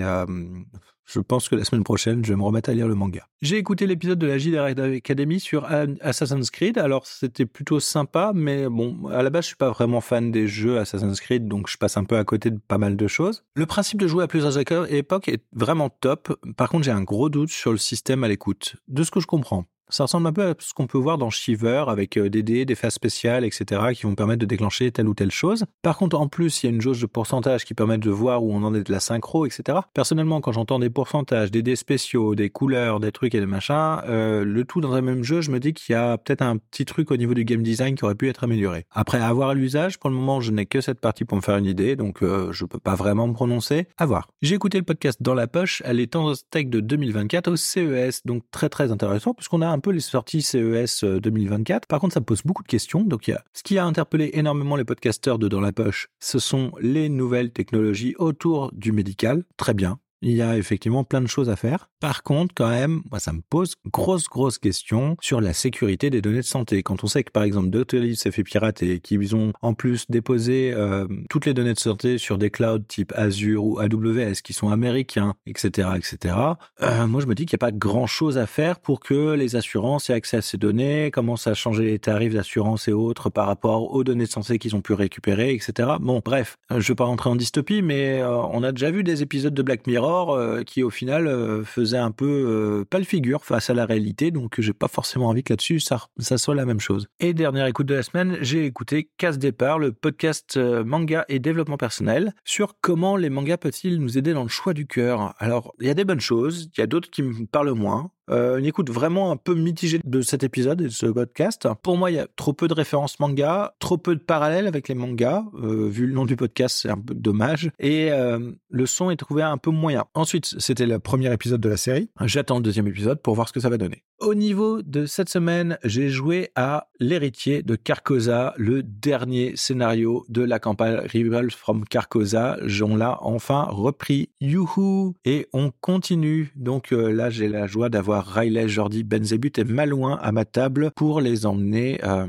je 1.06 1.20
pense 1.20 1.48
que 1.48 1.54
la 1.54 1.64
semaine 1.64 1.84
prochaine, 1.84 2.24
je 2.24 2.32
vais 2.32 2.36
me 2.36 2.42
remettre 2.42 2.68
à 2.68 2.74
lire 2.74 2.88
le 2.88 2.94
manga. 2.94 3.26
J'ai 3.40 3.56
écouté 3.56 3.86
l'épisode 3.86 4.18
de 4.18 4.26
la 4.26 4.38
JDR 4.38 4.64
Academy 4.64 5.40
sur 5.40 5.66
Assassin's 6.00 6.50
Creed. 6.50 6.78
Alors, 6.78 7.06
c'était 7.06 7.46
plutôt 7.46 7.80
sympa, 7.80 8.32
mais 8.34 8.68
bon, 8.68 9.06
à 9.08 9.22
la 9.22 9.30
base, 9.30 9.44
je 9.44 9.48
suis 9.48 9.56
pas 9.56 9.70
vraiment 9.70 10.00
fan 10.00 10.30
des 10.30 10.48
jeux 10.48 10.78
Assassin's 10.78 11.20
Creed, 11.20 11.46
donc 11.46 11.70
je 11.70 11.78
passe 11.78 11.96
un 11.96 12.04
peu 12.04 12.16
à 12.18 12.24
côté 12.24 12.50
de 12.50 12.58
pas 12.58 12.78
mal 12.78 12.96
de 12.96 13.06
choses. 13.08 13.44
Le 13.54 13.66
principe 13.66 14.00
de 14.00 14.08
jouer 14.08 14.24
à 14.24 14.26
plusieurs 14.26 14.58
époques 14.58 15.28
est 15.28 15.42
vraiment 15.52 15.90
top. 15.90 16.36
Par 16.56 16.68
contre, 16.68 16.84
j'ai 16.84 16.90
un 16.90 17.04
gros 17.04 17.28
doute 17.28 17.50
sur 17.50 17.72
le 17.72 17.78
système 17.78 18.24
à 18.24 18.28
l'écoute. 18.28 18.76
De 18.88 19.02
ce 19.02 19.10
que 19.10 19.20
je 19.20 19.26
comprends. 19.26 19.66
Ça 19.88 20.04
ressemble 20.04 20.26
un 20.26 20.32
peu 20.32 20.48
à 20.48 20.54
ce 20.58 20.74
qu'on 20.74 20.86
peut 20.86 20.98
voir 20.98 21.16
dans 21.16 21.30
Shiver 21.30 21.84
avec 21.86 22.16
euh, 22.16 22.28
des 22.28 22.42
dés, 22.42 22.64
des 22.64 22.74
phases 22.74 22.94
spéciales, 22.94 23.44
etc. 23.44 23.92
qui 23.94 24.02
vont 24.02 24.16
permettre 24.16 24.40
de 24.40 24.46
déclencher 24.46 24.90
telle 24.90 25.08
ou 25.08 25.14
telle 25.14 25.30
chose. 25.30 25.64
Par 25.82 25.96
contre, 25.96 26.18
en 26.18 26.26
plus, 26.26 26.62
il 26.62 26.66
y 26.66 26.68
a 26.68 26.74
une 26.74 26.80
jauge 26.80 27.00
de 27.00 27.06
pourcentage 27.06 27.64
qui 27.64 27.72
permet 27.72 27.96
de 27.98 28.10
voir 28.10 28.42
où 28.42 28.52
on 28.52 28.64
en 28.64 28.74
est 28.74 28.82
de 28.82 28.92
la 28.92 28.98
synchro, 28.98 29.46
etc. 29.46 29.78
Personnellement, 29.94 30.40
quand 30.40 30.50
j'entends 30.50 30.80
des 30.80 30.90
pourcentages, 30.90 31.52
des 31.52 31.62
dés 31.62 31.76
spéciaux, 31.76 32.34
des 32.34 32.50
couleurs, 32.50 32.98
des 32.98 33.12
trucs 33.12 33.34
et 33.36 33.40
des 33.40 33.46
machins, 33.46 34.00
euh, 34.08 34.44
le 34.44 34.64
tout 34.64 34.80
dans 34.80 34.92
un 34.92 35.02
même 35.02 35.22
jeu, 35.22 35.40
je 35.40 35.52
me 35.52 35.60
dis 35.60 35.72
qu'il 35.72 35.92
y 35.92 35.96
a 35.96 36.18
peut-être 36.18 36.42
un 36.42 36.56
petit 36.56 36.84
truc 36.84 37.12
au 37.12 37.16
niveau 37.16 37.34
du 37.34 37.44
game 37.44 37.62
design 37.62 37.94
qui 37.94 38.04
aurait 38.04 38.16
pu 38.16 38.28
être 38.28 38.42
amélioré. 38.42 38.86
Après, 38.90 39.20
avoir 39.20 39.54
l'usage, 39.54 39.98
pour 39.98 40.10
le 40.10 40.16
moment, 40.16 40.40
je 40.40 40.50
n'ai 40.50 40.66
que 40.66 40.80
cette 40.80 41.00
partie 41.00 41.24
pour 41.24 41.36
me 41.36 41.42
faire 41.42 41.58
une 41.58 41.66
idée, 41.66 41.94
donc 41.94 42.22
euh, 42.22 42.50
je 42.50 42.64
peux 42.64 42.80
pas 42.80 42.96
vraiment 42.96 43.28
me 43.28 43.34
prononcer. 43.34 43.86
À 43.98 44.06
voir. 44.06 44.28
J'ai 44.42 44.56
écouté 44.56 44.78
le 44.78 44.84
podcast 44.84 45.22
dans 45.22 45.34
la 45.34 45.46
poche, 45.46 45.80
elle 45.84 46.00
est 46.00 46.16
en 46.16 46.32
tech 46.50 46.66
de 46.66 46.80
2024 46.80 47.52
au 47.52 47.56
CES, 47.56 48.22
donc 48.24 48.42
très 48.50 48.68
très 48.68 48.90
intéressant 48.90 49.32
puisqu'on 49.32 49.62
a 49.62 49.68
un 49.68 49.75
peu 49.78 49.90
les 49.90 50.00
sorties 50.00 50.42
CES 50.42 51.04
2024. 51.04 51.84
Euh, 51.84 51.86
Par 51.88 52.00
contre, 52.00 52.14
ça 52.14 52.20
pose 52.20 52.42
beaucoup 52.44 52.62
de 52.62 52.68
questions. 52.68 53.02
Donc, 53.02 53.30
ce 53.52 53.62
qui 53.62 53.78
a 53.78 53.84
interpellé 53.84 54.30
énormément 54.34 54.76
les 54.76 54.84
podcasteurs 54.84 55.38
de 55.38 55.48
Dans 55.48 55.60
la 55.60 55.72
Poche, 55.72 56.08
ce 56.20 56.38
sont 56.38 56.72
les 56.80 57.08
nouvelles 57.08 57.50
technologies 57.50 58.14
autour 58.18 58.70
du 58.72 58.92
médical. 58.92 59.44
Très 59.56 59.74
bien. 59.74 59.98
Il 60.28 60.32
y 60.32 60.42
a 60.42 60.58
effectivement 60.58 61.04
plein 61.04 61.20
de 61.20 61.28
choses 61.28 61.48
à 61.48 61.54
faire. 61.54 61.88
Par 62.00 62.24
contre, 62.24 62.52
quand 62.52 62.68
même, 62.68 63.00
moi, 63.12 63.20
ça 63.20 63.32
me 63.32 63.42
pose 63.48 63.76
grosse, 63.92 64.24
grosse 64.24 64.58
question 64.58 65.16
sur 65.20 65.40
la 65.40 65.52
sécurité 65.52 66.10
des 66.10 66.20
données 66.20 66.38
de 66.38 66.42
santé. 66.42 66.82
Quand 66.82 67.04
on 67.04 67.06
sait 67.06 67.22
que, 67.22 67.30
par 67.30 67.44
exemple, 67.44 67.70
Doctolib 67.70 68.16
s'est 68.16 68.32
fait 68.32 68.42
pirater 68.42 68.94
et 68.94 68.98
qu'ils 68.98 69.36
ont 69.36 69.52
en 69.62 69.72
plus 69.72 70.06
déposé 70.08 70.72
euh, 70.74 71.06
toutes 71.30 71.46
les 71.46 71.54
données 71.54 71.74
de 71.74 71.78
santé 71.78 72.18
sur 72.18 72.38
des 72.38 72.50
clouds 72.50 72.80
type 72.88 73.12
Azure 73.14 73.64
ou 73.64 73.78
AWS 73.78 74.42
qui 74.42 74.52
sont 74.52 74.68
américains, 74.68 75.34
etc., 75.46 75.90
etc., 75.94 76.34
euh, 76.82 77.06
moi, 77.06 77.20
je 77.20 77.26
me 77.26 77.36
dis 77.36 77.46
qu'il 77.46 77.56
n'y 77.56 77.64
a 77.64 77.70
pas 77.70 77.72
grand 77.72 78.08
chose 78.08 78.36
à 78.36 78.46
faire 78.46 78.80
pour 78.80 78.98
que 78.98 79.34
les 79.34 79.54
assurances 79.54 80.10
aient 80.10 80.14
accès 80.14 80.38
à 80.38 80.42
ces 80.42 80.58
données, 80.58 81.12
commencent 81.12 81.46
à 81.46 81.54
changer 81.54 81.84
les 81.84 82.00
tarifs 82.00 82.34
d'assurance 82.34 82.88
et 82.88 82.92
autres 82.92 83.30
par 83.30 83.46
rapport 83.46 83.94
aux 83.94 84.02
données 84.02 84.24
de 84.24 84.30
santé 84.30 84.58
qu'ils 84.58 84.74
ont 84.74 84.80
pu 84.80 84.92
récupérer, 84.92 85.54
etc. 85.54 85.88
Bon, 86.00 86.20
bref, 86.24 86.58
euh, 86.72 86.80
je 86.80 86.86
ne 86.86 86.88
vais 86.88 86.96
pas 86.96 87.04
rentrer 87.04 87.30
en 87.30 87.36
dystopie, 87.36 87.80
mais 87.80 88.24
on 88.24 88.64
a 88.64 88.72
déjà 88.72 88.90
vu 88.90 89.04
des 89.04 89.22
épisodes 89.22 89.54
de 89.54 89.62
Black 89.62 89.86
Mirror 89.86 90.15
euh, 90.24 90.62
qui 90.62 90.82
au 90.82 90.90
final 90.90 91.26
euh, 91.26 91.64
faisait 91.64 91.98
un 91.98 92.10
peu 92.10 92.26
euh, 92.26 92.84
pas 92.84 92.98
le 92.98 93.04
figure 93.04 93.44
face 93.44 93.70
à 93.70 93.74
la 93.74 93.86
réalité, 93.86 94.30
donc 94.30 94.60
j'ai 94.60 94.72
pas 94.72 94.88
forcément 94.88 95.28
envie 95.28 95.42
que 95.42 95.52
là-dessus 95.52 95.80
ça, 95.80 96.08
ça 96.18 96.38
soit 96.38 96.54
la 96.54 96.64
même 96.64 96.80
chose. 96.80 97.06
Et 97.20 97.34
dernière 97.34 97.66
écoute 97.66 97.86
de 97.86 97.94
la 97.94 98.02
semaine, 98.02 98.38
j'ai 98.40 98.64
écouté 98.64 99.10
Casse 99.18 99.38
Départ, 99.38 99.78
le 99.78 99.92
podcast 99.92 100.56
manga 100.56 101.24
et 101.28 101.38
développement 101.38 101.76
personnel, 101.76 102.34
sur 102.44 102.74
comment 102.80 103.16
les 103.16 103.30
mangas 103.30 103.58
peuvent-ils 103.58 104.00
nous 104.00 104.18
aider 104.18 104.32
dans 104.32 104.42
le 104.42 104.48
choix 104.48 104.74
du 104.74 104.86
cœur. 104.86 105.34
Alors, 105.38 105.74
il 105.80 105.86
y 105.86 105.90
a 105.90 105.94
des 105.94 106.04
bonnes 106.04 106.20
choses, 106.20 106.70
il 106.76 106.80
y 106.80 106.82
a 106.82 106.86
d'autres 106.86 107.10
qui 107.10 107.22
me 107.22 107.46
parlent 107.46 107.72
moins. 107.72 108.10
Euh, 108.30 108.58
une 108.58 108.66
écoute 108.66 108.90
vraiment 108.90 109.30
un 109.30 109.36
peu 109.36 109.54
mitigée 109.54 110.00
de 110.04 110.20
cet 110.20 110.42
épisode 110.42 110.80
et 110.80 110.84
de 110.84 110.88
ce 110.88 111.06
podcast. 111.06 111.68
Pour 111.82 111.96
moi, 111.96 112.10
il 112.10 112.14
y 112.14 112.18
a 112.18 112.26
trop 112.36 112.52
peu 112.52 112.68
de 112.68 112.74
références 112.74 113.20
manga, 113.20 113.74
trop 113.78 113.98
peu 113.98 114.14
de 114.14 114.20
parallèles 114.20 114.66
avec 114.66 114.88
les 114.88 114.94
mangas. 114.94 115.44
Euh, 115.62 115.88
vu 115.88 116.06
le 116.06 116.12
nom 116.12 116.24
du 116.24 116.36
podcast, 116.36 116.78
c'est 116.82 116.90
un 116.90 116.98
peu 116.98 117.14
dommage. 117.14 117.70
Et 117.78 118.10
euh, 118.10 118.52
le 118.70 118.86
son 118.86 119.10
est 119.10 119.16
trouvé 119.16 119.42
un 119.42 119.58
peu 119.58 119.70
moyen. 119.70 120.04
Ensuite, 120.14 120.54
c'était 120.58 120.86
le 120.86 120.98
premier 120.98 121.32
épisode 121.32 121.60
de 121.60 121.68
la 121.68 121.76
série. 121.76 122.10
J'attends 122.22 122.56
le 122.56 122.62
deuxième 122.62 122.88
épisode 122.88 123.20
pour 123.22 123.34
voir 123.34 123.48
ce 123.48 123.52
que 123.52 123.60
ça 123.60 123.68
va 123.68 123.78
donner. 123.78 124.02
Au 124.18 124.34
niveau 124.34 124.80
de 124.80 125.04
cette 125.04 125.28
semaine, 125.28 125.78
j'ai 125.84 126.08
joué 126.08 126.50
à 126.54 126.88
L'héritier 126.98 127.62
de 127.62 127.76
Carcosa, 127.76 128.54
le 128.56 128.82
dernier 128.82 129.54
scénario 129.56 130.24
de 130.30 130.40
la 130.40 130.58
campagne 130.58 131.00
Rival 131.04 131.50
from 131.50 131.84
Carcosa. 131.84 132.56
J'en 132.62 132.96
l'a 132.96 133.18
enfin 133.20 133.64
repris. 133.64 134.30
Youhou! 134.40 135.14
Et 135.26 135.46
on 135.52 135.70
continue. 135.82 136.50
Donc 136.56 136.92
là, 136.92 137.28
j'ai 137.28 137.48
la 137.48 137.66
joie 137.66 137.90
d'avoir 137.90 138.26
Riley, 138.26 138.68
Jordi, 138.68 139.04
Benzebut 139.04 139.52
et 139.58 139.64
Malouin 139.64 140.18
à 140.22 140.32
ma 140.32 140.46
table 140.46 140.92
pour 140.92 141.20
les 141.20 141.44
emmener 141.44 142.00
euh, 142.02 142.26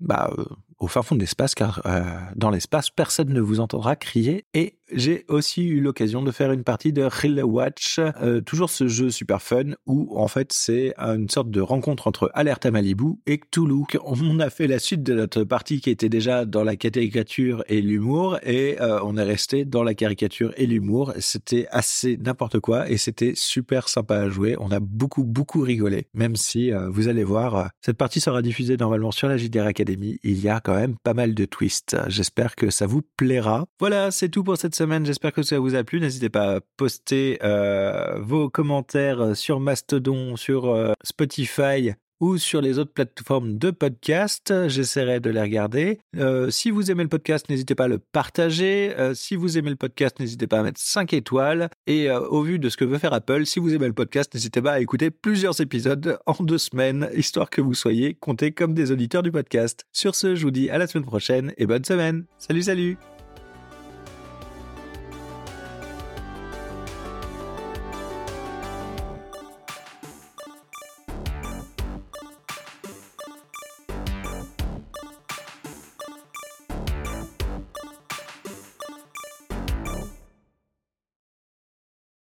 bah, 0.00 0.30
euh, 0.36 0.44
au 0.78 0.86
fin 0.86 1.02
fond 1.02 1.14
de 1.14 1.20
l'espace, 1.20 1.54
car 1.54 1.82
euh, 1.86 2.02
dans 2.36 2.50
l'espace, 2.50 2.90
personne 2.90 3.32
ne 3.32 3.40
vous 3.40 3.60
entendra 3.60 3.96
crier 3.96 4.44
et 4.54 4.77
j'ai 4.92 5.24
aussi 5.28 5.66
eu 5.66 5.80
l'occasion 5.80 6.22
de 6.22 6.30
faire 6.30 6.52
une 6.52 6.64
partie 6.64 6.92
de 6.92 7.02
Real 7.02 7.44
Watch, 7.44 7.98
euh, 7.98 8.40
toujours 8.40 8.70
ce 8.70 8.88
jeu 8.88 9.10
super 9.10 9.42
fun 9.42 9.74
où 9.86 10.18
en 10.18 10.28
fait 10.28 10.52
c'est 10.52 10.94
une 10.98 11.28
sorte 11.28 11.50
de 11.50 11.60
rencontre 11.60 12.06
entre 12.06 12.30
Alerta 12.34 12.70
Malibu 12.70 13.18
et 13.26 13.38
Cthulhu. 13.38 13.84
On 14.04 14.40
a 14.40 14.50
fait 14.50 14.66
la 14.66 14.78
suite 14.78 15.02
de 15.02 15.14
notre 15.14 15.44
partie 15.44 15.80
qui 15.80 15.90
était 15.90 16.08
déjà 16.08 16.44
dans 16.44 16.64
la 16.64 16.76
caricature 16.76 17.62
et 17.68 17.82
l'humour 17.82 18.38
et 18.42 18.80
euh, 18.80 19.00
on 19.02 19.16
est 19.16 19.22
resté 19.22 19.64
dans 19.64 19.82
la 19.82 19.94
caricature 19.94 20.52
et 20.56 20.66
l'humour. 20.66 21.12
C'était 21.18 21.66
assez 21.70 22.16
n'importe 22.16 22.60
quoi 22.60 22.88
et 22.88 22.96
c'était 22.96 23.32
super 23.34 23.88
sympa 23.88 24.16
à 24.16 24.28
jouer. 24.28 24.56
On 24.58 24.70
a 24.70 24.80
beaucoup 24.80 25.24
beaucoup 25.24 25.60
rigolé, 25.60 26.06
même 26.14 26.36
si 26.36 26.72
euh, 26.72 26.88
vous 26.88 27.08
allez 27.08 27.24
voir, 27.24 27.70
cette 27.80 27.96
partie 27.96 28.20
sera 28.20 28.42
diffusée 28.42 28.76
normalement 28.76 29.10
sur 29.10 29.28
la 29.28 29.36
JDR 29.36 29.66
Academy. 29.66 30.18
Il 30.22 30.40
y 30.40 30.48
a 30.48 30.60
quand 30.60 30.74
même 30.74 30.96
pas 31.02 31.14
mal 31.14 31.34
de 31.34 31.44
twists. 31.44 31.96
J'espère 32.08 32.56
que 32.56 32.70
ça 32.70 32.86
vous 32.86 33.02
plaira. 33.16 33.66
Voilà, 33.80 34.10
c'est 34.10 34.28
tout 34.28 34.44
pour 34.44 34.56
cette 34.56 34.77
semaine. 34.78 35.04
J'espère 35.04 35.32
que 35.32 35.42
ça 35.42 35.58
vous 35.58 35.74
a 35.74 35.82
plu. 35.82 36.00
N'hésitez 36.00 36.28
pas 36.28 36.56
à 36.56 36.60
poster 36.76 37.38
euh, 37.42 38.18
vos 38.20 38.48
commentaires 38.48 39.36
sur 39.36 39.58
Mastodon, 39.58 40.36
sur 40.36 40.66
euh, 40.66 40.92
Spotify 41.02 41.92
ou 42.20 42.36
sur 42.36 42.60
les 42.60 42.78
autres 42.78 42.92
plateformes 42.92 43.58
de 43.58 43.70
podcast. 43.70 44.52
J'essaierai 44.68 45.20
de 45.20 45.30
les 45.30 45.40
regarder. 45.40 45.98
Euh, 46.16 46.50
si 46.50 46.70
vous 46.70 46.90
aimez 46.90 47.02
le 47.02 47.08
podcast, 47.08 47.48
n'hésitez 47.48 47.74
pas 47.74 47.84
à 47.84 47.88
le 47.88 47.98
partager. 47.98 48.94
si 49.14 49.36
vous 49.36 49.56
aimez 49.56 49.70
le 49.70 49.76
podcast, 49.76 50.18
n'hésitez 50.18 50.46
pas 50.48 50.60
à 50.60 50.62
mettre 50.62 50.80
5 50.80 51.12
étoiles. 51.12 51.70
Et 51.86 52.10
au 52.10 52.42
vu 52.42 52.58
de 52.58 52.68
ce 52.68 52.76
que 52.76 52.84
veut 52.84 52.98
faire 52.98 53.12
Apple, 53.12 53.46
si 53.46 53.60
vous 53.60 53.72
aimez 53.72 53.86
le 53.86 53.92
podcast, 53.92 54.34
n'hésitez 54.34 54.62
pas 54.62 54.72
à 54.72 54.80
écouter 54.80 55.10
plusieurs 55.10 55.60
épisodes 55.60 56.18
en 56.26 56.42
deux 56.42 56.58
semaines, 56.58 57.08
histoire 57.14 57.50
que 57.50 57.60
vous 57.60 57.74
soyez 57.74 58.14
comptés 58.14 58.50
comme 58.52 58.74
des 58.74 58.90
auditeurs 58.90 59.22
du 59.22 59.30
podcast. 59.30 59.84
Sur 59.92 60.16
ce, 60.16 60.34
je 60.34 60.42
vous 60.42 60.50
dis 60.50 60.70
à 60.70 60.78
la 60.78 60.88
semaine 60.88 61.06
prochaine 61.06 61.52
et 61.56 61.66
bonne 61.66 61.84
semaine. 61.84 62.24
Salut, 62.38 62.62
salut 62.62 62.98